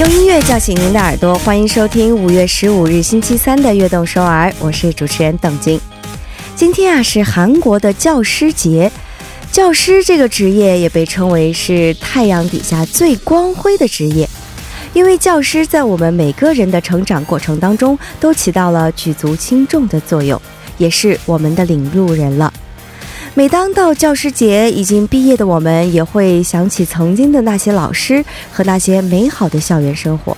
[0.00, 5.78] 用音乐叫醒您的耳朵，欢迎收听五月十五日星期三的《悦动首尔》，我是主持人邓晶。
[6.56, 8.90] 今天啊是韩国的教师节，
[9.52, 14.26] 教师这个职业也被称为是太阳底下最光辉的职业，
[14.94, 20.40] 因为教师在我们每个人的成长过程当中都起到了举足轻重的作用，
[20.78, 22.50] 也是我们的领路人了。
[23.34, 30.36] 每当到教师节，已经毕业的我们也会想起曾经的那些老师和那些美好的校园生活。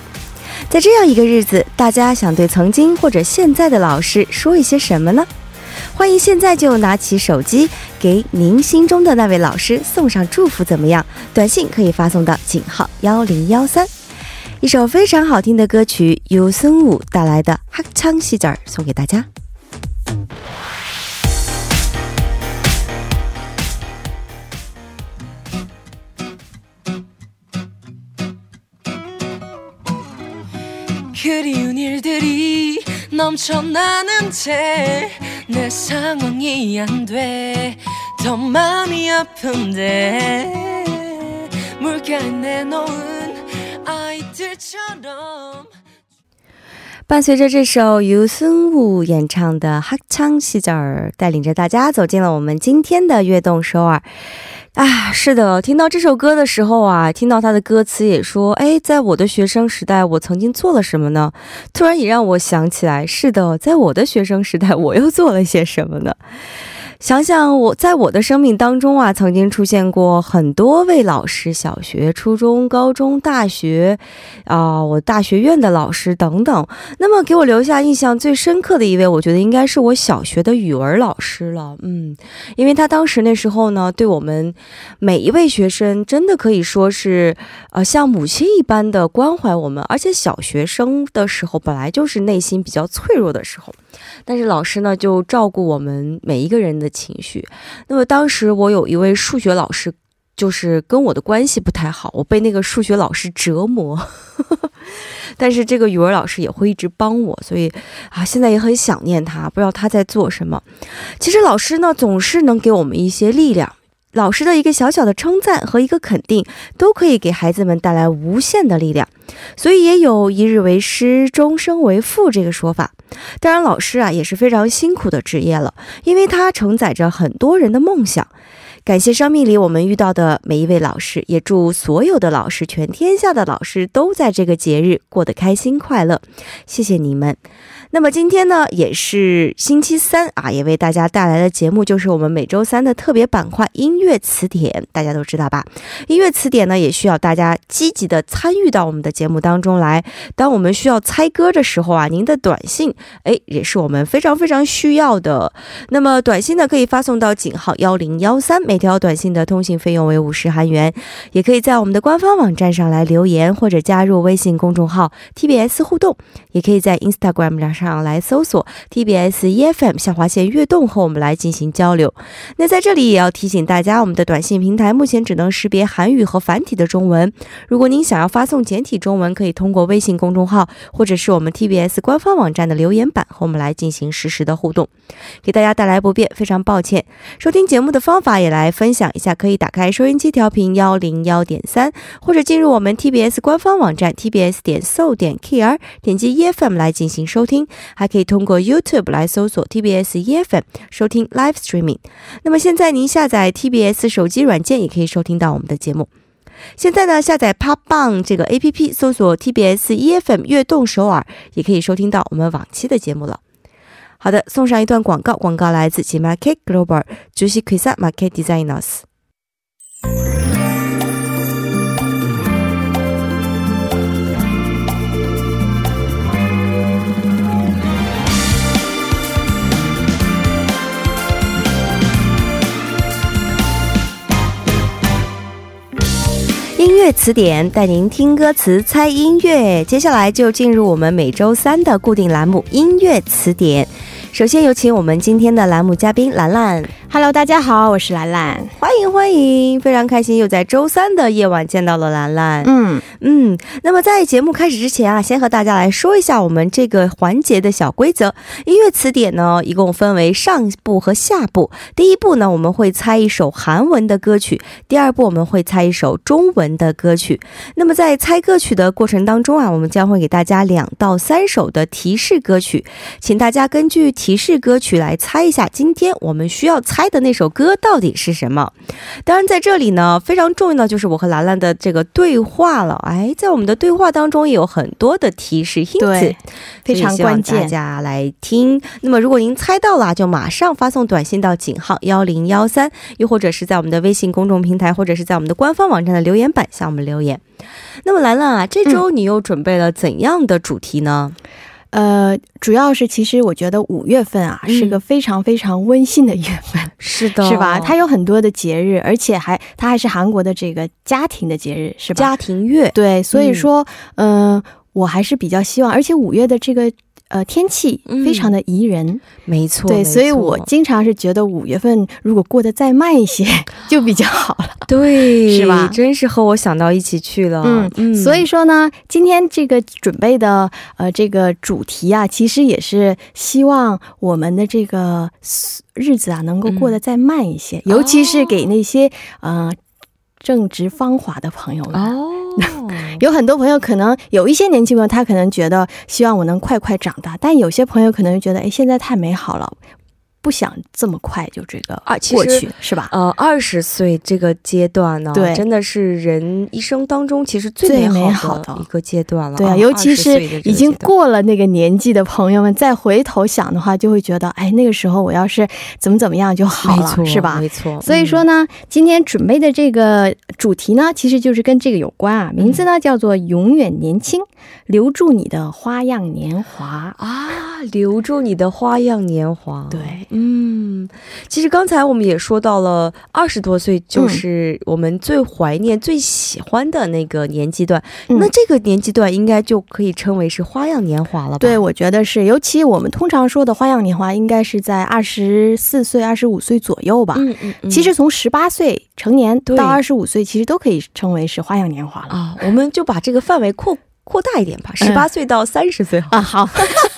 [0.69, 5.25] 在这样一个日子，大家想对曾经或者现在的老师说一些什么呢？
[5.95, 7.67] 欢迎现在就拿起手机，
[7.99, 11.03] 给您心中的那位老师送上祝福，怎么样？
[11.33, 13.85] 短信可以发送到井号幺零幺三。
[14.61, 19.25] 一首非常好听的歌曲，由孙武带来的《哈昌西子儿》送给大家。
[31.20, 32.80] 그리운 일들이
[33.10, 35.10] 넘쳐나는데
[35.48, 37.76] 내 상황이 안 돼
[38.22, 40.84] 더 마음이 아픈데
[41.80, 42.86] 물가에 내놓은
[43.86, 45.66] 아이들처럼
[47.06, 54.02] 伴随着这首由孙武演唱的《哈昌西子儿》，带领着大家走进了我们今天的悦动首尔。
[54.73, 61.31] 啊，是的，听到这首歌的时候啊，听到他的歌词也说，哎，在我的学生时代，我曾经做了什么呢？
[61.71, 66.15] 突然也让我想起来，是的，在我的学生时代，我又做了些什么呢？
[66.99, 73.97] 想想我在我的生命当中啊，曾经出现过很多位老师，小学、初中、高中、大学，
[74.45, 76.65] 啊、我大学院的老师等等。
[76.99, 81.75] 那么给我留下印象最深刻的一位，我觉得应该是我小学的语文老师了。
[81.81, 82.15] 嗯，
[82.55, 84.53] 因为他当时那时候呢，对我们
[84.99, 87.35] 每一位学生真的可以说是，
[87.71, 89.83] 呃，像母亲一般的关怀我们。
[89.89, 93.73] 而且小学生的时候本来就是内心比较脆弱的时候，
[94.23, 97.45] 但是老师呢就照顾我们每一个人的情绪。
[97.87, 99.93] 那么当时我有一位数学老师。
[100.35, 103.95] 就是跟我的关系不太好，我被那个数学老师折磨，
[105.37, 107.71] 但是这个语文老师也会一直帮我，所以
[108.09, 110.59] 啊，现在也很想念他，不知道他在做什么。
[111.19, 113.75] 其实老师呢，总是能给我们一些力量。
[114.13, 116.45] 老师的一个小小的称赞和一个肯定，
[116.77, 119.07] 都可以给孩子们带来无限的力量。
[119.57, 122.91] 所以也有一日为师，终生为父这个说法。
[123.39, 128.27] 当然，老师啊也是非常辛苦的职业了，因为他承载着很多人的梦想。
[128.85, 136.21] 感谢生命里我们遇到的每一位老师，也祝所有的老师，全天下的老师都在这个节日过得开心快乐。
[136.67, 137.37] 谢谢你们。
[137.95, 145.63] 那么今天呢，也是星期三啊，也为大家带来的节目就是我们每周三的特别板块音乐词典，大家都知道吧？
[146.07, 150.03] 音乐词典呢，也需要大家积极的参与到我们的节目当中来。
[150.35, 152.91] 当我们需要猜歌的时候啊，您的短信，
[153.25, 155.53] 哎，也是我们非常非常需要的。
[155.89, 160.91] 那么短信呢，可以发送到井号幺零幺三，每条短信的通信费用为五十韩元。
[161.33, 166.17] 也可以在我们的官方网站上来留言，或者加入微信公众号 TBS 互动，
[166.53, 167.82] 也可以在 Instagram 上。
[167.83, 172.13] 上来搜索 TBS EFM 下划线悦动和我们来进行交流。
[172.57, 177.31] 那在这里也要提醒大家，我们的短信平台目前只能识别韩语和繁体的中文。
[177.67, 184.87] 如果您想要发送简体中文，可以通过微信公众号或者是我们 TBS 官方网站的留言板和我们来进行实时的互动。
[185.41, 187.05] 给大家带来不便，非常抱歉。
[187.39, 191.91] 收听节目的方法也来分享一下，可以打开收音机调频幺零幺点三，
[192.21, 197.67] 或者进入我们 TBS 官方网站 TBS 点 so 点 kr，点击 EFM 来进行收听。
[197.95, 201.99] 还可以通过 YouTube 来搜索 TBS EFM 收听 Live Streaming。
[202.43, 206.07] 那么现在您下载 TBS 手机软件也可以收听到我们的节目。
[206.77, 211.25] 现在呢，下载 p o p b a n g 这个 APP，搜索 TBS EFM 悦动首尔，
[211.55, 213.39] 也可以收听到我们往期的节目了。
[214.17, 217.03] 好的，送上一段广告，广告来自 G Market Global
[217.35, 219.01] 主席 Krisa Market Designers。
[237.03, 239.83] 乐词典带您听歌词、猜音乐。
[239.83, 243.85] 接下来就进入我们每周三的固定栏目——音乐词典。
[244.31, 246.81] 首先有请我们今天的栏目嘉宾兰兰。
[247.13, 248.67] Hello，大家好，我是兰兰。
[248.79, 252.63] 欢迎欢迎，非常开心又在周三的夜晚见到了兰兰。
[252.65, 258.33] 嗯，嗯，那么在节目开始之前啊，先和大家来说一下我们这个环节的小规则。
[258.65, 261.69] 音乐词典呢，一共分为上部和下部。
[261.95, 264.57] 第一步呢，我们会猜一首韩文的歌曲；
[264.87, 267.39] 第二步，我们会猜一首中文的歌曲。
[267.75, 272.83] 那么在猜歌曲的过程当中啊，我们将会给大家两到三首的提示歌曲，
[273.19, 278.71] 请大家根据提示歌曲来猜一下，今天我们需要猜猜的那首歌到底是什么。
[279.25, 282.95] 当然，在这里呢，非常重要的就是我和兰兰的这个对话了。
[283.05, 286.35] 哎，在我们的对话当中也有很多的提示 hint，
[286.85, 287.67] 非常关键大。
[287.67, 288.81] 家来听。
[289.01, 297.41] 那么，如果您猜到了，就马上发送短信到井号幺零幺三，又或者是在我们的微信公众平台，或者是在我们的官方网站的留言板向我们留言。
[298.05, 301.35] 那么，兰兰啊，这周你又准备了怎样的主题呢？
[301.93, 307.79] 呃，主要是其实我觉得五月份啊、嗯是个非常非常温馨的月份， 是的是吧？
[307.79, 312.19] 它有很多的节日，而且还它还是韩国的这个家庭的节日，是吧？
[312.19, 313.85] 家庭月，对，所以说，
[314.15, 314.61] 嗯、
[314.93, 316.91] 我还是比较希望，而且五月的这个。
[317.33, 318.23] 呃，天气嗯。
[318.23, 323.43] 非常的宜人，没错，对，没所以我经常是觉得五月份如果过得再慢一些，
[323.89, 324.69] 就比较好了。
[324.87, 325.89] 对，是吧？
[325.91, 327.89] 真是和我想到一起去了。
[327.97, 335.29] 嗯所以说呢，今天这个准备的呃这个主题啊，其实也是希望我们的这个
[335.95, 339.71] 日子啊能够过得再慢一些，尤其是给那些、呃
[340.43, 341.99] 正值芳华的朋友们。
[341.99, 342.29] 哦，
[343.21, 349.71] 有很多朋友可能有一些年轻朋友，他可能觉得希望我能快快长大，但有些朋友可能觉得，哎，现在太美好了，
[350.43, 353.07] 不想这么快就这个啊过去，是吧？
[353.13, 359.57] 呃，二十岁这个阶段呢，对真的是人一生当中其实最最美美好的一个阶段了。
[359.57, 365.65] 对啊，哦尤其是已经过了那个年纪的朋友们，再回头想的话，就会觉得，哎，那个时候我要是
[365.97, 367.59] 怎么怎么样就好了，是吧？
[367.61, 368.01] 没错。
[368.01, 374.41] 所以说呢，今天准备的这个主题呢，其实就是跟这个有关啊，名字呢叫做“永远年轻，
[374.87, 377.49] 留住你的花样年华嗯、啊，
[377.91, 379.87] 留住你的花样年华。
[379.89, 381.07] 对，嗯，
[381.47, 388.03] 其实刚才我们也说到了，二十多岁就是我们最怀念、最喜欢的那个年纪段。
[388.27, 391.57] 嗯那这个年纪段应该就可以称为是花样年华了吧？
[391.59, 397.35] 对，我觉得是，尤其我们通常说的花样年华，应该是在二十四岁、二十五岁左右吧。
[397.37, 397.89] 嗯嗯嗯。
[397.89, 402.33] 其实从十八岁成年到二十五岁，其实都可以称为是花样年华了。
[402.33, 406.29] 啊，我们就把这个范围扩扩大一点吧，十八岁到三十岁好。
[406.31, 406.69] 啊，好，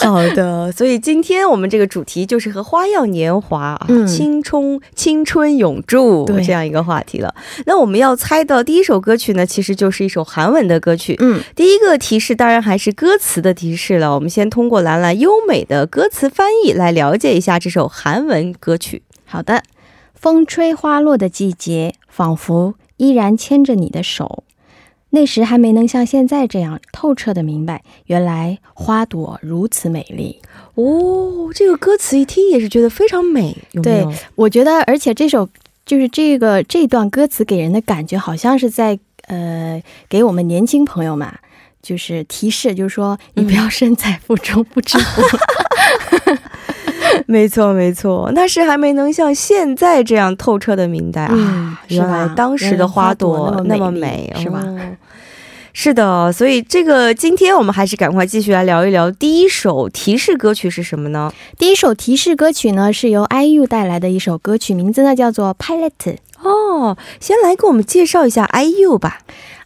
[0.06, 7.34] 好的，所以今天我们这个主题就是和花样年华、啊嗯青春青春永驻这样一个话题了。
[7.66, 11.16] 那我们要猜到第一首歌曲呢，其实就是一首韩文的歌曲。
[11.20, 14.14] 嗯，第一个提示当然还是歌词的提示了。
[14.14, 19.02] 我们先通过兰兰优美的歌词翻译来了解一下这首韩文歌曲。
[19.24, 19.62] 好的。
[20.14, 24.44] 风吹花落的季节，仿佛依然牵着你的手。
[25.10, 30.40] 那时还没能像现在这样透彻的明白，原来花朵如此美丽。
[30.74, 34.12] 哦，这个歌词一听也是觉得非常美，有没有？
[34.36, 35.48] 我觉得，而且这首
[35.84, 41.40] 就是这个这段歌词给人的感觉，好像是在呃给我们年轻朋友们啊
[41.82, 45.22] 就是提示，就是说你不要身在福中不知福。
[47.26, 51.80] 没错，没错，那是还没能像现在这样透彻的明白啊。
[51.88, 54.78] 原来当时的花朵那么美是吧哦
[55.72, 61.32] 是的，所以这个今天我们还是赶快继续来聊一聊第一首提示歌曲是什么呢？
[61.58, 65.90] 第一首提示歌曲呢，是由 IU 带来的一首歌曲，名字呢叫做《Pilot》。
[66.42, 69.20] 哦，先来给我们介绍一下 IU 吧。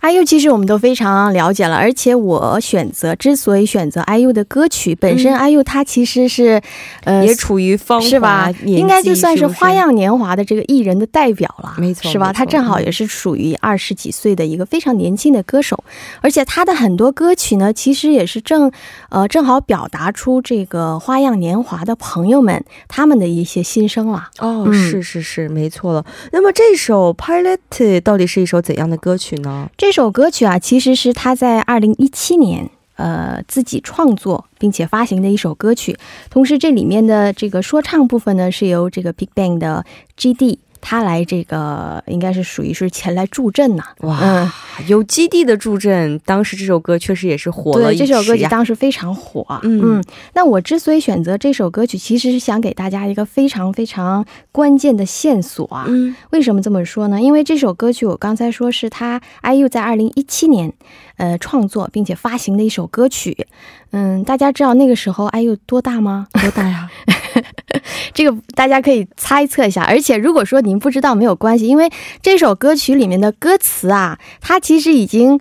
[0.04, 6.61] IU 其实我们都非常了解了，而且我选择之所以选择 IU 的歌曲，本身嗯 IU 它其实是、
[7.04, 8.52] 呃也处于芳是吧？
[8.66, 12.34] 应该就算是花样年华的这个艺人的代表了，没错是吧？
[12.34, 15.82] 他正好也是属于二十几岁的一个非常年轻的歌手，
[16.20, 18.70] 而且他的很多歌曲呢，其实也是正
[19.08, 24.28] 呃正好表达出这个花样年华的朋友们他们的一些心声了。
[24.40, 26.04] 哦，嗯是是是，没错了。
[26.32, 29.70] 那么这首 Pilot 到底是一首怎样的歌曲呢？
[29.78, 32.69] 这这首歌曲啊，其实是他在二零一七年。
[32.97, 35.97] 呃，自己创作并且发行的一首歌曲，
[36.31, 39.85] 同时这里面的这个说唱部分呢，是由这个 Big Bang 的
[40.17, 44.50] GD 他来这个应该是属于是前来助阵呐、哇，嗯，
[44.87, 48.07] 有基地的助阵，当时这首歌确实也是火了对，这。
[48.07, 49.45] 首歌曲当时非常火。
[49.62, 50.00] 嗯
[50.35, 55.87] 那我之所以选择这首歌曲，其实是想给大家一个非常非常关键的线索啊。
[55.88, 57.21] 嗯为什么这么说呢？
[57.21, 60.73] 因为这首歌曲我刚才说是他 IU 在二零一七年
[61.16, 63.47] 呃创作并且发行的一首歌曲。
[63.90, 66.26] 嗯，大家知道那个时候 IU 多大吗？
[66.40, 66.90] 多大呀？
[68.12, 69.83] 这个大家可以猜测一下。
[69.83, 71.90] 而且如果说您不知道没有关系，因为
[72.23, 75.40] 这首歌曲里面的歌词啊，它其实已经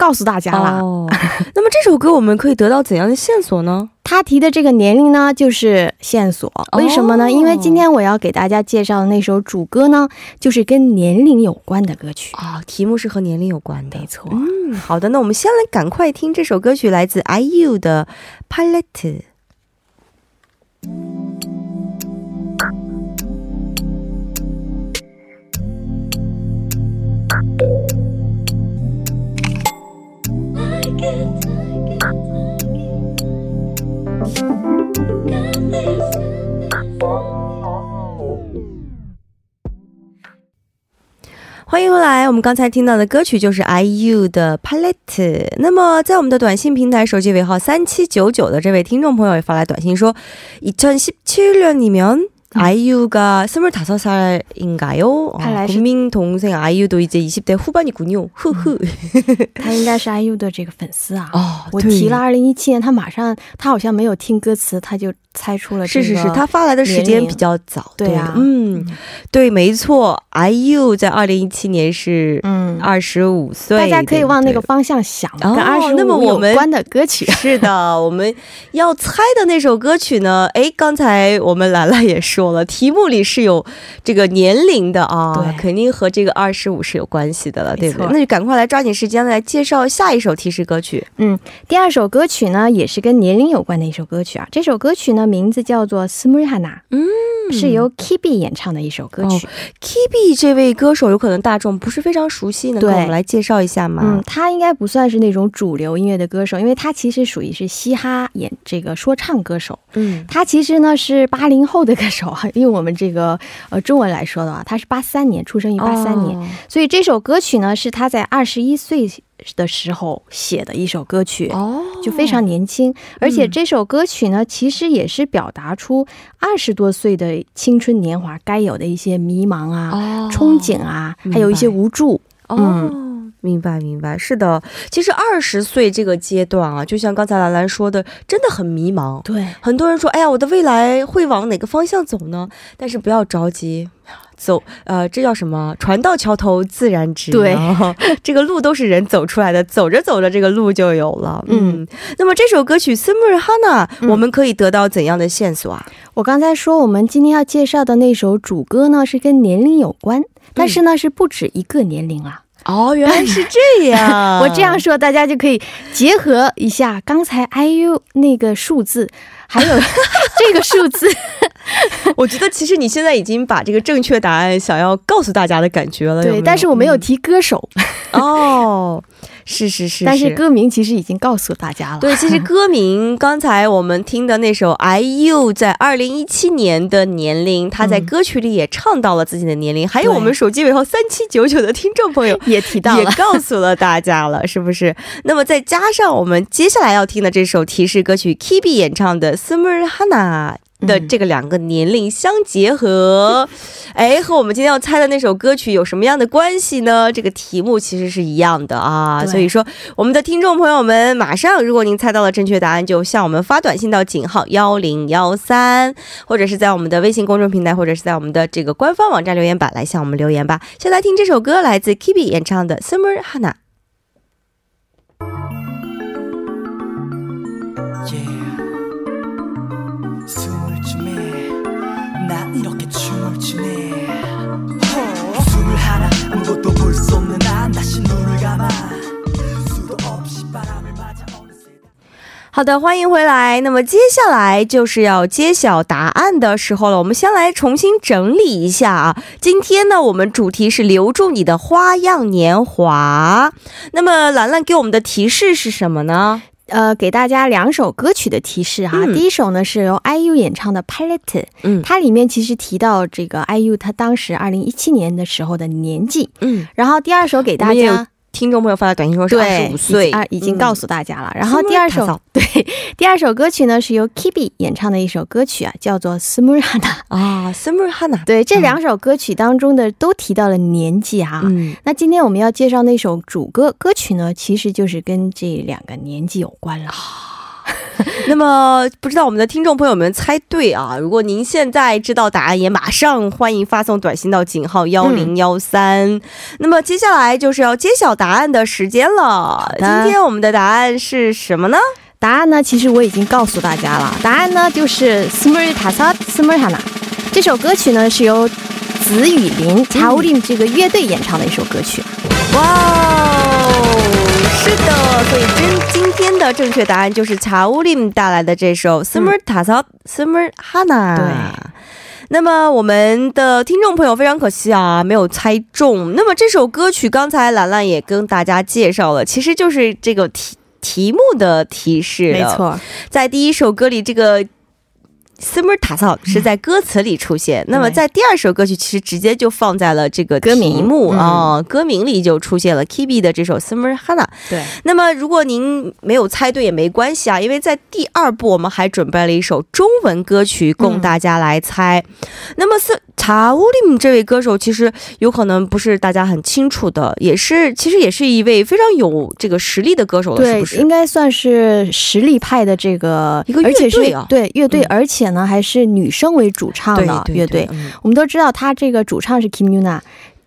[0.00, 0.80] 告诉大家啦。
[0.80, 1.06] 哦，
[1.54, 3.90] 那么这首歌我们可以得到怎样的线索呢？
[4.02, 6.50] 他提的这个年龄呢，就是线索。
[6.72, 7.24] 为什么呢？
[7.26, 10.08] 哦因为今天我要给大家介绍的那首主歌呢，
[10.40, 12.34] 就是跟年龄有关的歌曲。
[12.36, 14.00] 啊、题目是和年龄有关的。
[14.00, 14.26] 没错。
[14.32, 18.08] 嗯，好的，那我们先来赶快听这首歌曲，来自 IU 的
[18.52, 19.22] 《Palette》。
[41.69, 45.47] 欢迎回来，我们刚才听到的歌曲就是 IU 的 Palette。
[45.57, 50.15] 那么，在我们的短信平台手机尾号三七九九的这位听众朋友也发来短信说，
[50.61, 55.33] 2017년이면 아이유가 25살인가요?
[55.33, 58.29] 아, 看来是- 국민 동생 아이유도 이제 20대 후반이군요.
[58.33, 58.77] 흐흐.
[59.55, 61.29] 他应该是 IU 的这个粉丝啊。
[61.33, 66.06] 어, 我提了二零一七年，他马上他好像没有听歌词，他就 猜出了这个。
[66.06, 67.92] 是是是，他发来的时间比较早。
[67.96, 68.86] 对啊嗯，
[69.30, 77.24] 对，没错，IU 在二零一七年是嗯，二十五岁，大家可以往那个方向想，哦跟二十那么五有我们关的歌曲。
[77.26, 77.70] 是的，
[78.00, 78.34] 我们
[78.72, 80.48] 要猜的那首歌曲呢？
[80.54, 83.64] 哎，刚才我们兰兰也说了，题目里是有
[84.02, 91.06] 这个年龄的啊，对肯定和这个二十五是有关系的了，对不对那就赶快来抓紧时间来介绍下一首提示歌曲。
[91.18, 94.48] 嗯第二首歌曲呢，也是跟年龄有关的一首歌曲啊。
[94.50, 97.06] 这首歌曲呢，名字叫做《斯穆哈娜》，嗯，
[97.52, 99.46] 是由 Kibi 演唱的一首歌曲。
[99.80, 104.02] Kibi 这位歌手有可能大众不是非常熟悉，能给我们来介绍一下吗？
[104.04, 109.78] 嗯，他应该不算是那种主流音乐的歌手，因为他其实属于是嘻哈演这个说唱歌手。
[109.94, 113.38] 嗯他其实呢是八零后的歌手啊， 用我们这个
[113.70, 119.10] 呃中文来说的话，他是八三年出生于八三年，哦所以这首歌曲呢是他在二十一岁
[119.56, 121.48] 的时候写的一首歌曲。
[121.52, 126.06] 哦，就非常年轻，而且这首歌曲呢，其实也是表达出
[126.38, 132.20] 二十多岁的青春年华该有的一些迷茫啊、哦憧憬啊，还有一些无助。
[132.48, 133.06] 哦。
[133.42, 134.62] 明白，明白，是的。
[134.90, 139.22] 其实二十岁这个阶段啊，就像刚才兰兰说的，真的很迷茫。
[139.22, 143.88] 对，很多人说：“哎呀，我的未来会往哪个方向走呢？”但是不要着急，
[144.40, 145.76] 走，呃，这叫什么？
[145.78, 147.30] 船到桥头自然直。
[147.30, 151.44] 对啊，这个路都是人走出来的，走着走着，这个路就有了。
[151.48, 151.86] 嗯，嗯
[152.18, 155.86] 那么这首歌曲《Summer Hana》，嗯我们可以得到怎样的线索啊？
[156.14, 160.22] 我刚才说，我们今天要介绍的那首主歌呢，是跟年龄有关，
[160.54, 162.44] 但是呢，是不止一个年龄啊。
[162.70, 164.38] 哦，原来是这样。
[164.40, 165.60] 我这样说，大家就可以
[165.92, 169.08] 结合一下刚才 IU 那个数字，
[169.48, 169.68] 还有
[170.38, 171.08] 这个数字。
[172.16, 176.22] 我觉得其实你现在已经把这个正确答案想要告诉大家的感觉了。
[176.22, 177.68] 对，有但是我没有提歌手，
[178.12, 179.02] 哦，
[179.50, 181.98] 是是是，但是歌名其实已经告诉大家了。
[182.00, 192.38] 对，其实 歌名刚才我们听的那首 IU 在二零一七年的年龄，他在嗯歌曲里也唱到了自己的年龄，还有我们手机尾号三七九九的听众朋友。
[192.46, 193.04] 也提到也。
[193.16, 194.94] 告诉了大家了，是不是？
[195.24, 203.48] 那么再加上我们接下来要听的这首提示歌曲 Kibi 演唱的《Summer Hana》的嗯这个两个年龄相结合，
[203.94, 207.12] 哎，和我们今天要猜的那首歌曲有什么样的关系呢？
[207.12, 209.64] 这个题目其实是一样的啊，所以说
[209.96, 215.94] 我们的听众朋友们，马上如果您猜到了正确答案，就向我们发短信到井号幺零幺三，
[216.26, 220.60] 或者是在我们的微信公众平台，或者是在我们的这个官方网站留言板来向我们留言吧。
[220.78, 223.50] 先来听这首歌，来自 Kibi 演唱的《Summer Hana》。
[233.19, 234.07] 이렇게 춤을 추네
[235.51, 238.69] 숨을 하나 아무것도 볼 수 없는 난 다시 눈을 감아
[239.67, 241.71] 수도 없이 바람을 맞아 어느새
[242.51, 243.59] 好的，欢迎回来。
[243.59, 246.99] 那么接下来就是要揭晓答案的时候了。
[246.99, 249.17] 我们先来重新整理一下啊。
[249.41, 253.51] 今天呢，我们主题是留住你的花样年华。
[253.91, 256.43] 那么兰兰给我们的提示是什么呢？
[256.70, 258.98] 呃，给大家两首歌曲的提示哈。
[259.04, 261.18] 嗯第一首呢是由 IU 演唱的《Palette》，
[261.62, 266.30] 嗯它里面其实提到这个 IU 他当时二零一七年的时候的年纪。
[266.40, 272.42] 嗯，然后第二首给大家听众朋友发的短信说：“是二十五岁啊，已经告诉大家了。”然后第二首，对，
[272.96, 278.18] 第二首歌曲呢是由 Kibi 演唱的一首歌曲啊，叫做《Sumurhana》啊，《Sumurhana》。
[278.24, 281.42] 对，这两首歌曲当中的都提到了年纪哈。
[281.44, 286.90] 嗯，那今天我们要介绍那首主歌歌曲呢，其实就是跟这两个年纪有关了。
[288.28, 290.96] 那么不知道我们的听众朋友们猜对啊？
[290.98, 296.20] 如果您现在知道答案，也马上欢迎发送短信到井号幺零幺三。
[296.58, 299.74] 那么接下来就是要揭晓答案的时间了。
[299.78, 301.78] 今天我们的答案是什么呢？
[302.18, 306.80] 答案呢，其实我已经告诉大家了，答案呢就是 s m u r t a s a Smurta n a
[307.32, 308.46] 这首歌曲呢是由
[309.02, 312.02] 紫雨林 c h a o l i m 这个乐队演唱的一首歌曲。
[312.54, 321.16] 哇哦，是的，所以今今天的正确答案就是查乌林带来的这首《Summer t a s a Summer Hana》。
[321.16, 321.70] 对。
[322.32, 326.14] 那么我们的听众朋友非常可惜啊，没有猜中。
[326.14, 332.32] 那么这首歌曲刚才兰兰也跟大家介绍了，其实就是这个题题目的提示。
[332.32, 332.78] 没，错，
[333.08, 334.46] 在第一首歌里，这个
[335.40, 337.64] “summer 塔草”是在歌词里出现。
[337.68, 344.26] 那么在第二首歌曲，其实直接就放在了这个歌名题目嗯啊、歌名里就出现了 Kibi 的这首 “summer Hana”。
[344.48, 352.04] 对，那么如果您没有猜对也没关系啊，因为在第二部我们还准备了一首中文歌曲供大家来猜。
[352.56, 360.76] 那么是查乌林这位歌手，其实有可能不是大家很清楚的，也是其实也是一位非常有这个实力的歌手了，是不，是？
[360.76, 367.66] 应该算是实力派的这个一个乐队啊对乐队，嗯而且呢还是女生为主唱的乐队。
[367.70, 370.00] 嗯我们都知道，他这个主唱是 Kim Yuna。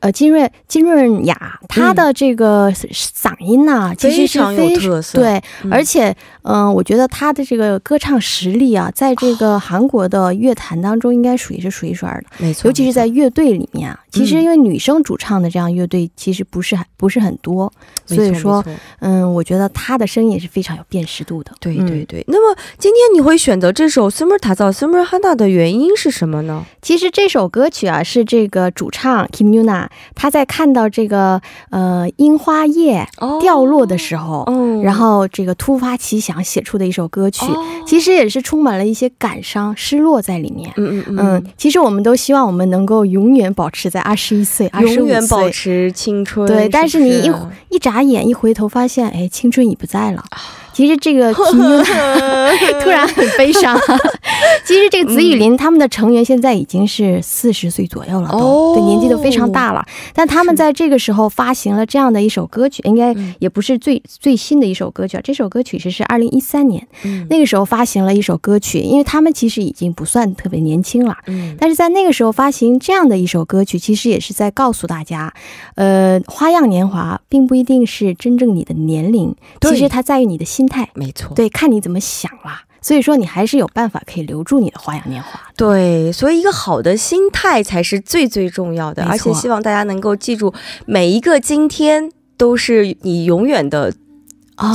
[0.04, 12.28] 呃，金润金润雅，她的这个嗓音呐、其实是非常有特色对，嗯而且，嗯、我觉得她的这个歌唱实力啊，在这个韩国的乐坛当中，应该属于是数一数二的。
[12.40, 17.72] 没错，尤其是在乐队里面啊，其实嗯因为女生主唱的这样乐队其实不是很不是很多，
[18.06, 18.62] 所以说
[19.00, 21.52] 嗯，我觉得她的声音也是非常有辨识度的。
[21.54, 22.26] 嗯对对对。
[22.28, 26.66] 那么今天你会选择这首《Summer 塔造 Summer Hana》的原因是什么呢？
[26.82, 33.08] 其实这首歌曲啊，是这个主唱 Kim Yuna 他在看到这个呃樱花叶
[33.40, 40.72] 掉落的时候，哦，然后这个突发奇想写出的一首歌曲，哦其实也是充满了一些感伤、失落在里面。
[40.78, 45.50] 嗯嗯嗯嗯，其实我们都希望我们能够永远保持在二十一岁、二十五永远保。
[45.54, 46.48] 持青春。
[46.48, 47.32] 对，但是你一
[47.70, 50.24] 一眨眼一回头，发现哎，青春已不在了。
[50.30, 50.42] 啊
[50.74, 51.34] 其实这个
[52.82, 53.80] 突然很悲伤。
[54.66, 59.86] 其实这个紫雨林他们的成员现在已经是四十岁左右了都，哦对，年纪都非常大了。
[60.14, 65.22] 但他们在这个时候发行了这样的一首歌曲，应该嗯也不是最最新的一首歌曲啊。
[65.24, 71.18] 这首歌曲是是二零一三年嗯那个时候发行了一首歌曲，因为他们其实已经不算特别年轻了。
[71.28, 75.34] 嗯但是在那个时候发行这样的一首歌曲，其实也是在告诉大家，
[75.76, 80.90] 呃，花样年华并不一定是真正你的年龄，其实它在于你的心态。
[80.94, 82.64] 没错，对，看你怎么想啦。
[82.82, 85.40] 所以说，你还是有办法可以留住你的花样年华。
[85.56, 90.54] 对，所以一个好的心态才是最最重要的，而且希望大家能够记住，
[90.86, 93.94] 每一个今天都是你永远的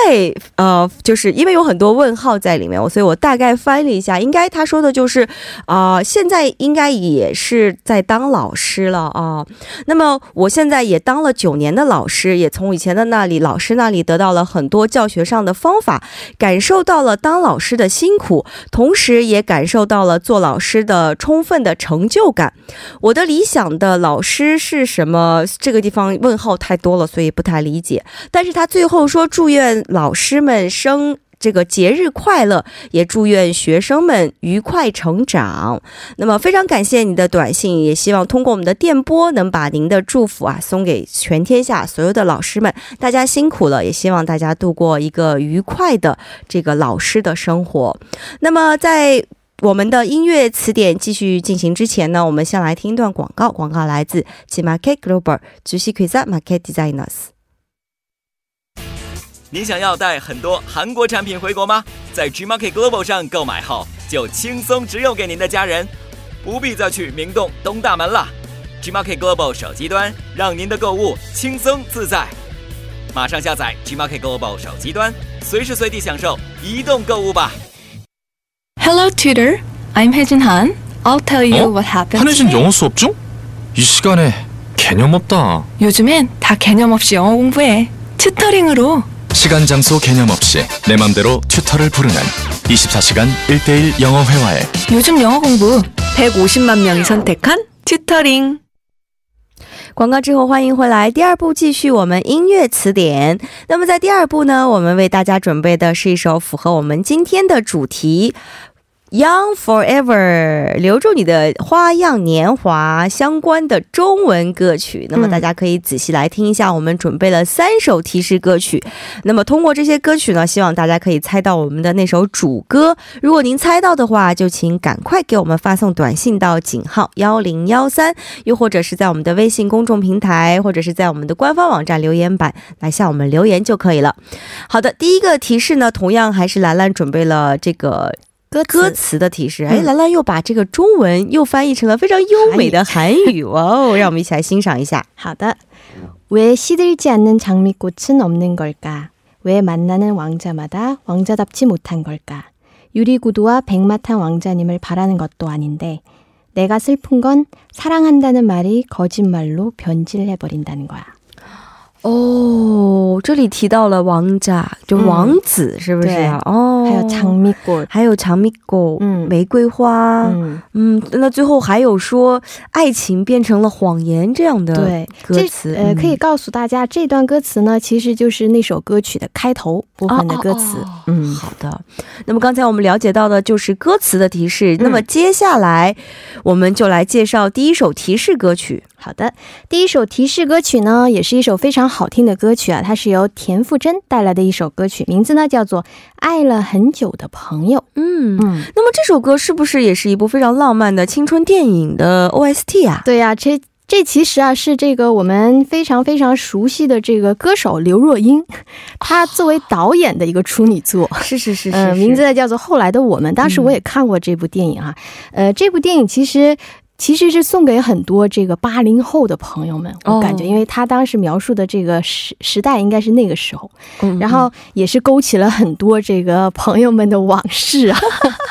[0.55, 5.27] 呃，就是因为有很多问号在里面，所以我大概翻了一下，应该他说的就是
[5.66, 9.44] 啊、现在应该也是在当老师了啊。
[9.87, 16.02] 那么我现在也当了九年的老师，也从以前的那里老师那里得到了很多教学上的方法，
[16.37, 22.52] 感受到了当老师的辛苦，同时也感受到了做老师的充分的成就感。
[23.00, 25.44] 我的理想的老师是什么？
[25.58, 28.04] 这个地方问号太多了，所以不太理解。
[28.30, 31.16] 但是他最后说，祝愿老师们生。
[31.40, 35.81] 这个节日快乐，也祝愿学生们愉快成长。
[36.16, 42.72] 那么非常感谢你的短信，也希望通过我们的电波能把您的祝福啊送给全天下所有的老师们。
[42.98, 47.98] 大家辛苦了，也希望大家度过一个愉快的这个老师的生活。
[48.40, 49.24] 那么在
[49.62, 53.51] 我们的音乐词典继续进行之前呢，我们先来听一段广告。
[53.51, 57.38] 广告来自 G Market Global 主席 Quiz Market Designers。
[59.49, 61.84] 你想要带很多韩国产品回国吗？
[62.12, 65.88] 在 Gmarket Global 上购买后，就轻松直邮给您的家人，
[66.43, 68.27] 不必再去明洞东大门了。
[68.82, 72.27] Gmarket Global 手机端让您的购物轻松自在。
[73.13, 77.51] 马上下载 Gmarket Global 手机端，随时随地享受移动购物吧。
[78.82, 79.60] Hello, tutor.
[79.93, 80.73] I'm 혜진 Han.
[81.03, 82.17] I'll tell you what happened.
[82.17, 83.13] 한혜진 영어 수업 중?
[83.77, 84.34] 이 시간에
[84.75, 85.63] 개념 없다.
[85.79, 87.89] 요즘엔 다 개념 없이 영어 공부해.
[88.17, 89.03] 튜터링으로.
[89.34, 92.15] 시간 장소 개념 없이 내 맘대로 튜터를 부르는
[92.63, 95.82] 24시간 1대1 영어 회화에 요즘 영어 공부
[96.17, 98.60] 150만 명이 선택한 튜터링.
[99.95, 101.12] 广告之后，欢迎回来。
[101.12, 103.39] 第二部继续我们音乐词典。
[103.67, 108.34] 那么在第二部呢，我们为大家准备的是一首符合我们今天的主题。
[109.11, 115.07] Young Forever，留住你的花样年华相关的中文歌曲。
[115.09, 118.83] 那么大家可以仔细来听一下，我们准备了三首提示歌曲。
[119.25, 122.94] 那么通过这些歌曲呢，希望大家可以猜到我们的那首主歌。
[123.23, 134.14] 如果您猜到的话，就请赶快给我们发送短信到井号幺零幺三，又或者是在我们的微信公众平台，或者是在我们的官方网站留言板来向我们留言就可以了。
[134.68, 138.12] 好的，第一个提示呢，同样还是兰兰准备了这个。
[138.49, 143.97] 歌歌词的提示，哎，嗯兰兰又把这个中文又翻译成了非常优美的韩语，哇哦！
[143.97, 145.03] 让我们一起来欣赏一下。
[145.15, 145.56] 好的。
[146.29, 149.10] 왜 시들지 않는 장미꽃은 없는 걸까?
[149.43, 152.45] 왜 만나는 왕자마다 왕자답지 못한 걸까?
[152.95, 156.01] 유리구두와 백마탄 왕자님을 바라는 것도 아닌데
[156.53, 161.03] 내가 슬픈 건 사랑한다는 말이 거짓말로 변질해버린다는 거야.
[162.02, 166.11] 哦，这里提到了王炸，就王子是不是？
[166.44, 170.24] 哦，还有长米果，还有长米果，嗯，玫瑰花。
[170.72, 175.74] 嗯，那最后还有说爱情变成了谎言这样的歌词。
[175.74, 180.76] 呃，可以告诉大家这段歌词呢，其实就是那首歌曲的开头部分的歌词。
[181.06, 181.80] 嗯，好的。
[182.26, 185.96] 那么刚才我们了解到的就是歌词的提示，那么接下来
[186.44, 188.84] 我们就来介绍第一首提示歌曲。
[189.00, 189.32] 好的，
[189.68, 195.82] 第一首提示歌曲呢，也是一首非常好听的歌曲啊，它是由田馥甄带来的一首歌曲，名字呢叫做
[196.16, 197.78] 《爱了很久的朋友》。
[197.94, 203.02] 嗯，嗯，那么这首歌是不是也是一部非常浪漫的青春电影的 OST 啊？
[203.04, 208.44] 对呀、这这其实啊是这个我们非常非常熟悉的这个歌手刘若英，
[208.98, 211.08] 她作为导演的一个处女作。
[211.22, 213.32] 是是是是嗯、名字呢叫做《后来的我们》。
[213.34, 214.92] 当时我也看过这部电影哈、
[215.32, 216.56] 呃，这部电影其实。
[216.98, 223.70] 其实是送给很多这个八零后的朋友们，我感觉，哦因为他当时描述的这个时时代应该是那个时候，
[224.02, 227.98] 嗯然后也是勾起了很多这个朋友们的往事啊。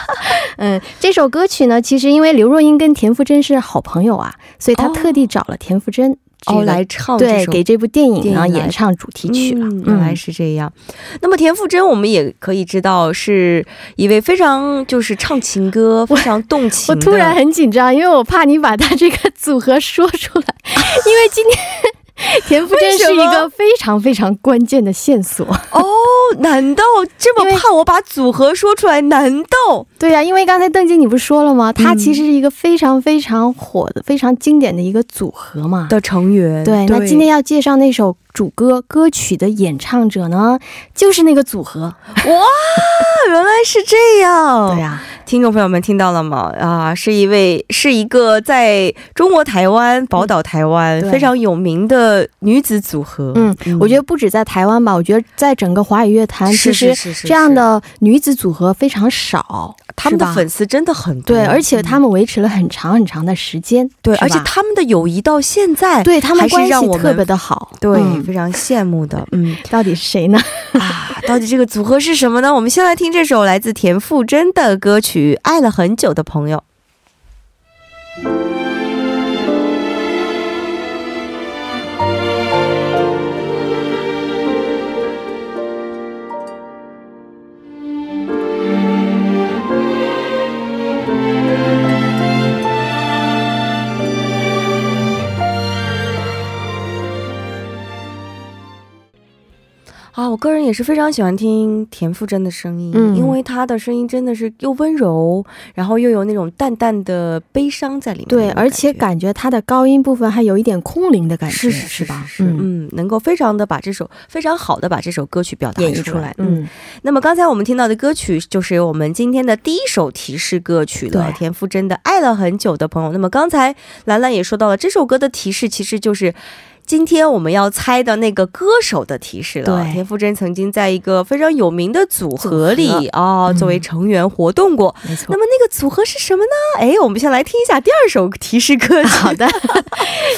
[0.58, 4.92] 嗯，这首歌曲呢，其实因为刘若英跟田馥甄是好朋友啊，所以他哦。
[4.96, 9.66] 特地找了田馥甄、这个哦来唱对给这部电影呢电影来演唱主题曲了。
[9.66, 10.72] 嗯，原来是这样。
[11.22, 17.00] 那么田馥甄，我们也可以知道是一位非常就是唱情歌、非常动情的。
[17.00, 20.46] 我突然很紧张，因为我怕你把他这个组合说出来，
[21.06, 21.58] 因为今天
[22.48, 25.46] 田馥甄是一个非常非常关键的线索。
[25.72, 25.84] 哦，
[26.40, 26.84] 难道
[27.18, 29.02] 这么怕我把组合说出来？
[29.02, 31.72] 难道对呀、因为刚才邓晶你不是说了吗？
[31.72, 35.88] 他嗯其实是一个非常非常火的、非常经典的一个组合嘛。
[35.90, 36.64] 的成员？
[36.64, 40.60] 对，那今天要介绍那首主歌歌曲的演唱者呢，
[40.96, 41.82] 就是那个组合。
[41.82, 42.34] 哇
[43.30, 44.74] 原来是这样。
[44.74, 46.54] 对呀、听众朋友们听到了吗？
[46.58, 53.34] 啊，是一位是一个在中国台湾宝岛台湾对非常有名的女子组合。
[53.36, 67.74] 嗯，我觉得不止在台湾吧，我觉得在整个华语乐坛，其实这样的女子组合非常少，他们的粉丝真的很多，对，而且他们、维持了很长很长的时间，对，而且他们的友谊到现在对他们关系特别的好。
[67.82, 69.28] 对、嗯非常羡慕的。
[69.34, 70.40] 嗯 到底是谁呢？
[70.72, 72.54] 啊，到底这个组合是什么呢？
[72.54, 76.58] 我们先来听这首来自田馥甄的歌曲《与爱了很久的朋友》。
[100.38, 108.28] 我个人也是非常喜欢听田馥甄的声音，嗯因为她的声音真的是又温柔，然后又有那种淡淡的悲伤在里面。
[108.28, 112.24] 对，而且感感觉她的高音部分还有一点空灵的感觉，是是是吧？
[112.28, 116.70] 是，嗯，能够非常的把这首非常好的把这首歌曲表达演绎出出来，嗯，
[117.02, 123.10] 那么刚才我们听到的歌曲就是由我们今天的第一首提示歌曲了，田馥甄的《爱了很久的朋友》。
[123.12, 126.36] 那么刚才兰兰也说到了，这首歌的提示其实就是。
[126.88, 129.86] 今天我们要猜的那个歌手的提示了。
[129.92, 134.96] 田馥甄曾经在一个非常有名的组合里哦，嗯作为成员活动过。
[135.06, 135.38] 没错那。
[135.38, 136.80] 么那个组合是什么呢？
[136.80, 139.10] 哎，我们先来听一下第二首提示歌曲。
[139.20, 139.46] 好的，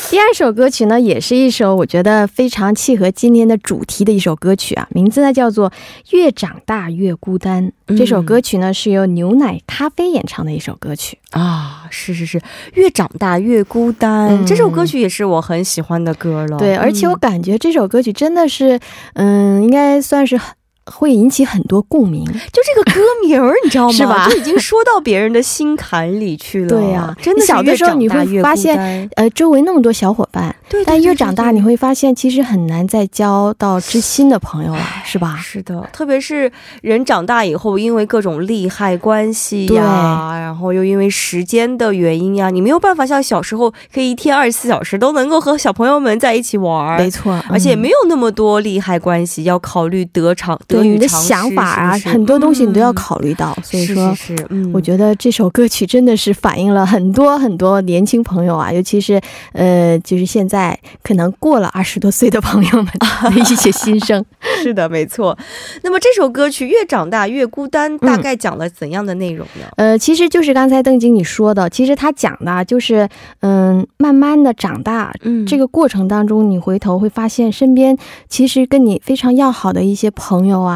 [0.10, 5.70] 第二首歌曲呢，也是一首我觉得非常契合今天的主题的一首歌曲啊，名字呢叫做
[6.10, 7.68] 《越长大越孤单》。
[7.88, 11.18] 嗯这首歌曲呢是由牛奶咖啡演唱的一首歌曲。
[11.32, 12.42] 啊，是是是，
[12.74, 16.58] 越长大越孤单、嗯这首歌曲也是我很喜欢的歌了。
[16.58, 17.20] 对，而且我嗯。
[17.20, 18.80] 感觉这首歌曲真的是，
[19.13, 20.56] 嗯，应该算是很
[20.91, 22.25] 会引起很多共鸣。
[22.25, 23.91] 就这个歌名儿，你知道吗？
[23.93, 26.69] 是吧就已经说到别人的心坎里去了。
[26.69, 35.38] 对呀真的小的时候你会发现呃，周围那么多小伙伴，对对但越长大你会发现，其实很难再交到知心的朋友了，是吧？
[35.41, 54.15] 是的，特别是人长大以后，因为各种利害关系呀，然后又因为时间的原因呀，你没有办法像小时候可以一天二十四小时都能够和小朋友们在一起玩儿，没错，而且嗯没有那么多利害关系，要考虑得偿得对你的想法啊，很多东西你都要嗯考虑到，所以说。
[54.15, 59.20] 是是，嗯，我觉得这首歌曲真的是反映了很多很多年轻朋友啊，尤其是
[59.54, 62.88] 呃，就是现在可能过了二十多岁的朋友们
[63.24, 64.24] 的一些心声。
[64.63, 65.38] 是的，没错。
[65.84, 69.65] 那么这首歌曲《越长大越孤单》大概讲了怎样的内容呢？
[69.78, 73.08] 呃，其实就是刚才邓经理说的，其实他讲的啊就是，
[73.42, 80.69] 嗯，慢慢的长大，嗯这个过程当中，你回头会发现，身边其实跟你非常要好的一些朋友啊，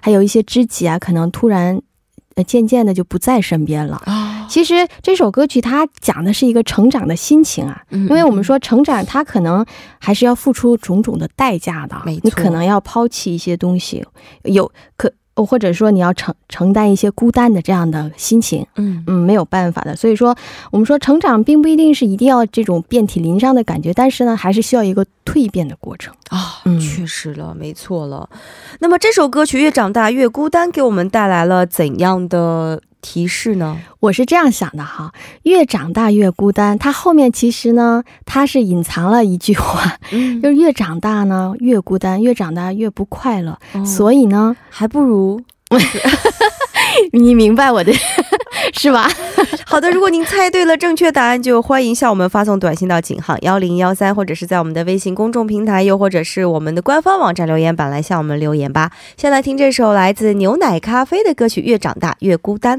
[0.00, 1.80] 还有一些知己啊，可能突然，
[2.34, 4.00] 呃，渐渐的就不在身边了。
[4.06, 9.64] 啊，其实这首歌曲它讲的是一个成长的心情啊，因因为我们说成长，它可能
[9.98, 14.04] 还是要付出种种的代价的没错，你可能要抛弃一些东西，
[14.44, 19.96] 有可或者说你要承承担一些孤单的这样的心情，嗯嗯，没有办法的。
[19.96, 20.36] 所以说，
[20.70, 26.14] 我们说成长并不一定是一定要这种遍体鳞伤的感觉，但是呢，还是需要一个蜕变的过程。
[26.28, 28.28] 啊，嗯确实了，没错了。
[28.80, 33.78] 那么这首歌曲《越长大越孤单》给我们带来了怎样的提示呢？
[34.00, 36.78] 我是这样想的哈，越长大越孤单。
[36.78, 43.58] 它后面其实呢，它是隐藏了一句话，嗯就是越长大呢越孤单，越长大越不快乐。
[43.72, 45.40] 哦所以呢，还不如
[47.12, 47.92] 你明白我的
[48.74, 49.08] 是吧？
[49.64, 49.90] 好的。
[49.90, 58.90] 如果您猜对了正确答案，就欢迎向我们发送短信到井号幺零幺三，或者是在我们的微信公众平台，又或者是我们的官方网站留言板来向我们留言吧。
[59.16, 62.78] 先来听这首来自牛奶咖啡的歌曲《越长大越孤单》。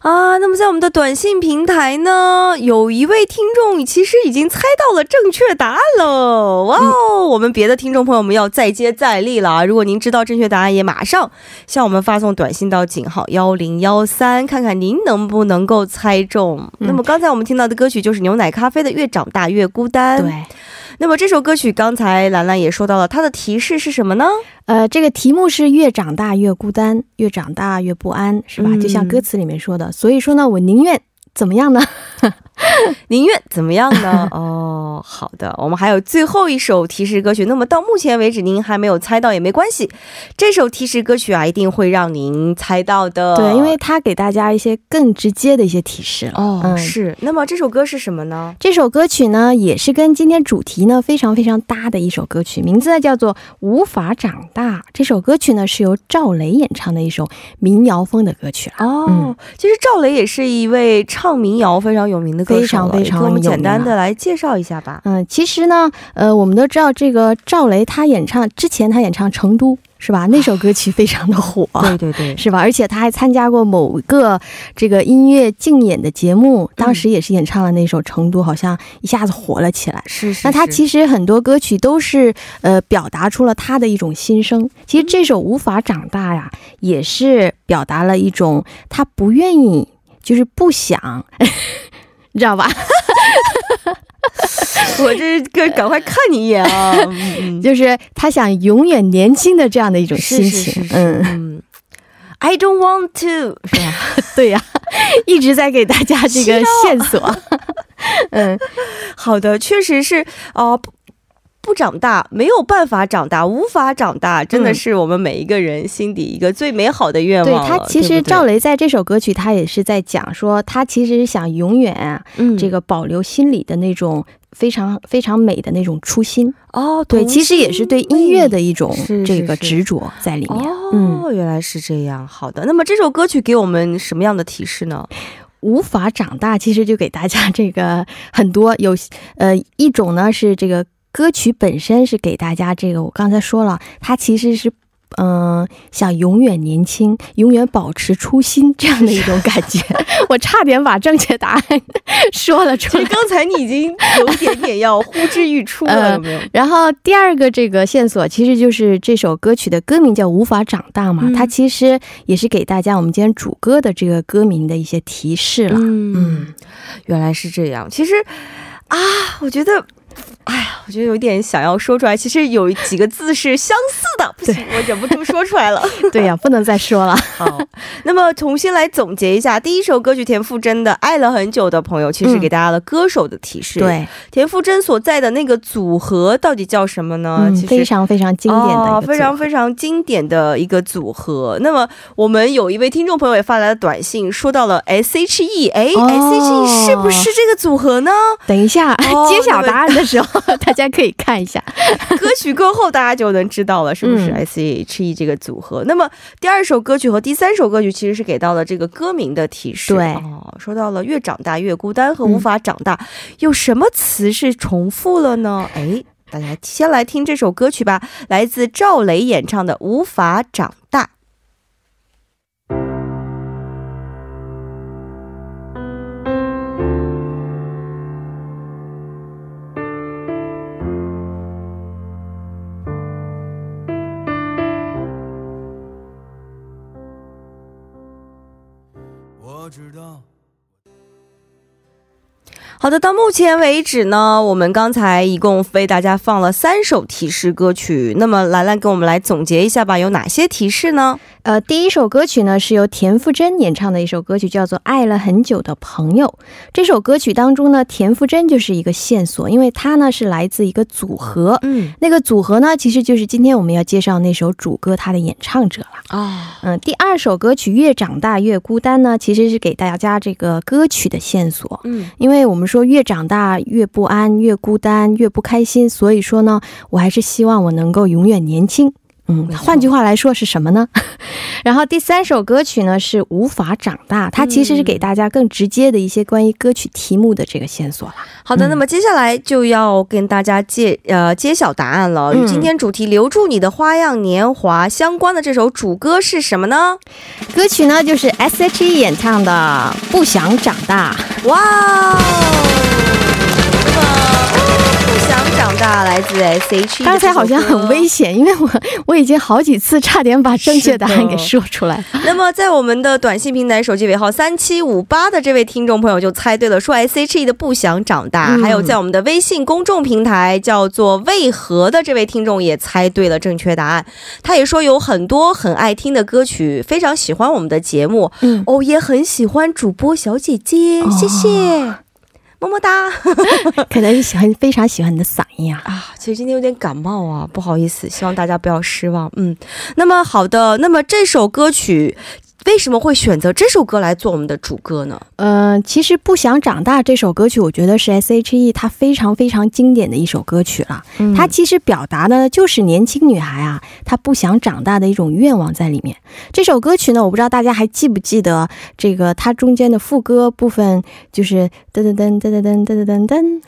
[0.00, 6.64] 啊，那么在我们的短信平台呢，有一位听众其实已经猜到了正确答案了。
[6.64, 9.64] 哇哦，我们别的听众朋友们要再接再厉了啊！
[9.66, 11.30] 如果您知道正确答案，也马上
[11.66, 16.58] 向我们发送短信到井号幺零幺三，看看您能不能够猜中。
[16.78, 20.18] 嗯那么刚才我们听到的歌曲就是牛奶咖啡的《越长大越孤单》。
[20.22, 20.32] 对，
[21.02, 24.26] 那么这首歌曲刚才兰兰也说到了，它的提示是什么呢？
[24.66, 28.68] 呃，这个题目是越长大越孤单，越长大越不安，是吧？
[28.70, 29.90] 嗯就像歌词里面说的。
[29.90, 31.00] 所以说呢，我宁愿
[31.34, 31.80] 怎么样呢？
[33.08, 34.28] 宁愿怎么样呢？
[34.32, 37.44] 哦，好的，我们还有最后一首提示歌曲。
[37.46, 39.90] 那么到目前为止，您还没有猜到也没关系，
[40.36, 43.36] 这首提示歌曲啊，一定会让您猜到的。
[43.36, 46.32] 对，因为它给大家一些更直接的一些提示了。
[46.36, 47.16] 哦、嗯是。
[47.20, 48.54] 那么这首歌是什么呢？
[48.60, 54.76] 这首歌曲呢，也是跟今天主题呢非常非常搭的一首歌曲，名字呢叫做《无法长大》。
[54.92, 58.86] 这首歌曲呢是由赵雷演唱的一首民谣风的歌曲啊。
[58.86, 65.00] 哦、嗯其实赵雷也是一位唱民谣非常有名的非常非常我们有名简单的啊来介绍一下吧。
[65.04, 70.26] 嗯，其实呢，呃，我们都知道这个赵雷他演唱之前他演唱《成都》是吧？
[70.30, 71.68] 那首歌曲非常的火。
[71.82, 72.58] 对对对，是吧？
[72.58, 74.40] 而且他还参加过某个
[74.74, 80.02] 这个音乐竞演的节目，当时也是演唱了那首《成都》，好像一下子火了起来。
[80.06, 80.40] 是是。
[80.48, 82.32] 那他其实很多歌曲都是
[82.62, 84.70] 呃表达出了他的一种心声。
[84.86, 89.86] 其实这首《无法长大》呀，也是表达了一种他不愿意，
[90.22, 91.26] 就是不想，
[92.32, 92.68] 你知道吧？
[95.02, 96.94] 我这个赶快看你一眼啊！
[97.62, 100.86] 就是他想永远年轻的这样的一种心情。
[100.92, 101.62] 嗯，嗯
[102.38, 103.94] ，I don't want to，是吧？
[104.36, 104.62] 对呀、
[105.26, 107.34] 一直在给大家这个线索。
[108.30, 108.58] 嗯，
[109.16, 110.92] 好的，确实是哦、不
[111.62, 117.78] 不长大，没有办法长大，无法长大，真的嗯是我们每一个人心底一个最美好的愿对望对。
[117.78, 126.52] 他其实赵雷在这首歌曲，他也是在讲说，他其实想永远啊，嗯这个保留心里的那种非常非常美的那种初心。
[126.72, 128.96] 哦，对，其实也是对音乐的一种
[129.26, 130.70] 这个执着在里面。
[130.70, 132.26] 哦，嗯，原来是这样。
[132.26, 135.06] 好的，那么这首歌曲给我们什么样的提示呢？
[135.60, 138.96] 无法长大，其实就给大家这个很多有
[139.36, 144.72] 呃一种呢是这个歌曲本身是给大家这个，我刚才说了，它其实是。
[145.18, 149.80] 嗯，想永远年轻，永远保持初心，这样的一种感觉。
[150.30, 151.62] 我差点把正确答案
[152.32, 153.04] 说了出来。
[153.06, 156.40] 刚才你已经有一点点要呼之欲出了，呃有没有？
[156.52, 165.76] 然后第二个这个线索，其实就是这首歌曲的歌名叫《无法长大》嘛，嗯它其实也是给大家我们今天主歌的这个歌名的一些提示了。
[165.76, 166.54] 嗯嗯，
[167.06, 167.90] 原来是这样。
[167.90, 168.14] 其实
[168.86, 168.96] 啊，
[169.40, 169.84] 我觉得。
[170.44, 175.82] 哎呀，我觉得有点想要说出来，其实有几个字是相似的， 不行，我忍不住说出来了。
[176.10, 177.16] 对呀、不能再说了。
[177.36, 177.60] 好，
[178.04, 187.42] 那么重新来总结一下，第一首歌曲田馥甄的《爱了很久的朋友》，其实嗯给大家的歌手的提示。，对，田馥甄所在的那个组合到底叫什么呢？
[187.48, 191.58] 嗯，其实非常非常经典的哦，非常非常经典的一个组合。
[191.60, 198.10] 那么我们有一位听众朋友也发来了短信，说到了 S.H.E，哎、哦 s h e 是不是这个组合呢？
[198.46, 201.62] 等一下、哦揭晓答案的时候，大家可以看一下。
[202.18, 205.84] 歌曲过后大家就能知道了，是不是嗯 S.H.E 这个组合？
[205.86, 209.94] 那么第二首歌曲和第三首歌曲其实是给到了这个歌名的提示。
[209.94, 212.98] 对哦，说到了越长大越孤单和嗯无法长大，
[213.38, 215.68] 有什么词是重复了呢？
[215.74, 216.02] 哎。
[216.32, 221.02] 大家先来听这首歌曲吧，来自赵雷演唱的《无法长大》。
[242.82, 248.16] 好的，到目前为止呢，我们刚才一共为大家放了三首提示歌曲。
[248.18, 251.20] 那么兰兰给我们来总结一下吧，有哪些提示呢？
[251.42, 256.26] 呃，第一首歌曲呢是由田馥甄演唱的一首歌曲，叫做《爱了很久的朋友》。
[256.72, 261.58] 这首歌曲当中呢，田馥甄就是一个线索，因为她呢是来自一个组合。
[261.62, 266.18] 嗯那个组合呢，其实就是今天我们要介绍那首主歌它的演唱者了。
[266.18, 271.80] 啊，嗯，第二首歌曲《越长大越孤单》呢，其实是给大家这个歌曲的线索。
[271.84, 278.92] 嗯因为我们说越长大越不安、越孤单、越不开心，所以说呢，我还是希望我能够永远年轻。
[279.30, 280.88] 嗯，换句话来说是什么呢？
[281.64, 288.14] 然后第三首歌曲呢是无法长大，它其实是给大家更直接的一些关于歌曲题目的这个线索了。
[288.42, 292.34] 好的，嗯那么接下来就要跟大家揭呃揭晓答案了。
[292.34, 296.96] 与嗯今天主题“留住你的花样年华”相关的这首主歌是什么呢？
[297.54, 301.14] 歌曲呢就是 S.H.E 演唱的《不想长大》。
[301.48, 302.18] 哇哦！
[305.30, 308.68] 想长大来自 S.H.E，刚才好像很危险，因为我
[309.06, 312.04] 我已经好几次差点把正确答案给说出来。
[312.26, 318.62] 那么，在我们的短信平台手机尾号三七五八的这位听众朋友就猜对了，说 S.H.E 的《不想长大》嗯。
[318.64, 324.04] 还有在我们的微信公众平台叫做“为何”的这位听众也猜对了正确答案。
[324.42, 331.28] 他也说有很多很爱听的歌曲，非常喜欢我们的节目，嗯，哦，也很喜欢主播小姐姐，哦谢。
[331.28, 332.09] 谢，
[332.60, 333.10] 么么哒。
[333.90, 335.82] 可能是喜欢非常喜欢你的嗓音啊。
[335.84, 339.30] 啊，其实今天有点感冒啊，不好意思，希望大家不要失望。
[339.36, 339.56] 嗯，
[339.96, 342.16] 那么好的，那么这首歌曲
[342.66, 345.20] 为什么会选择这首歌来做我们的主歌呢？
[345.36, 351.02] 嗯、其实《不想长大》这首歌曲，我觉得是 S.H.E 它非常非常经典的一首歌曲了。
[351.18, 356.16] 嗯它其实表达的就是年轻女孩啊，她不想长大的一种愿望在里面。
[356.52, 363.60] 这首歌曲呢，我不知道大家还记不记得这个它中间的副歌部分，就是噔噔噔噔噔噔噔噔噔。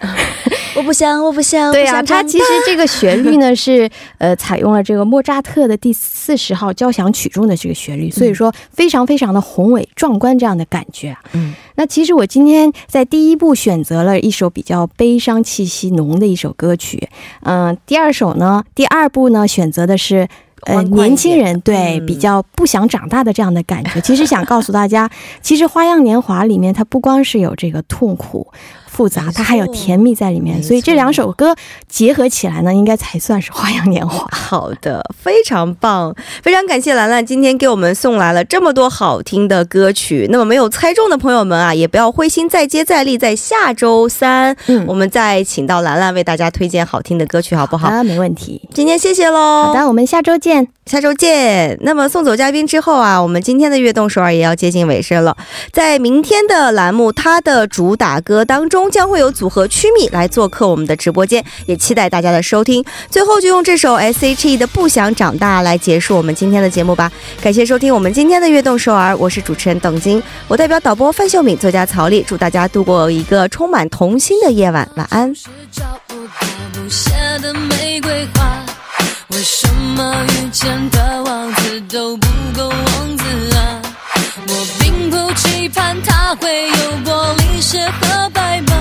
[0.75, 11.21] 我不想，我不想，对呀、呀、它其实这个旋律呢 是呃采用了这个莫扎特的第四十号交响曲中的这个旋律，所以说非常非常的宏伟壮观这样的感觉啊。
[11.33, 17.09] 嗯，那其实我今天在第一部选择了一首比较悲伤气息浓的一首歌曲，
[17.43, 20.29] 嗯、第二首呢，第二部呢选择的是。
[20.65, 25.11] 呃，年轻人对、嗯比较不想长大的这样的感觉，其实想告诉大家，
[25.41, 28.47] 其实《花样年华》里面它不光是有这个痛苦、
[28.93, 31.57] 复杂它还有甜蜜在里面，所以这两首歌
[31.89, 34.29] 结合起来呢，应该才算是花样年华。
[34.37, 40.29] 好的，非常棒，非常感谢兰兰今天给我们送来了这么多好听的歌曲。
[40.31, 47.89] 那么没有猜中的朋友们啊，也不要灰心，再接再厉，在下周三，嗯我们再请到兰兰为大家推荐好听的歌曲，好不好？
[47.89, 48.69] 啊，没问题。
[48.75, 49.63] 今天谢谢喽。
[49.65, 50.69] 好的，我们下周见。
[50.87, 51.79] 下周见。
[51.83, 55.37] 那么送走嘉宾之后啊，我们今天的悦动首尔也要接近尾声了。
[55.73, 62.85] 在明天的栏目，它的主打歌当中将会有组合曲米来做客我们的直播间，也期待大家的收听。
[63.09, 67.11] 最后就用这首 S.H.E 的《不想长大》来结束我们今天的节目吧。
[67.41, 75.33] 感谢收听我们今天的悦动首尔，我是主持人董晶，我代表导播范秀敏、作家曹丽，祝大家度过一个充满童心的夜晚，晚安。
[75.35, 76.33] 是找不到
[76.73, 77.11] 不谢
[77.41, 78.62] 的玫瑰花，
[79.35, 83.81] 为什么遇见的王子都不够王子啊？
[84.47, 86.75] 我并不期盼他会有
[87.05, 88.75] 玻璃鞋和白马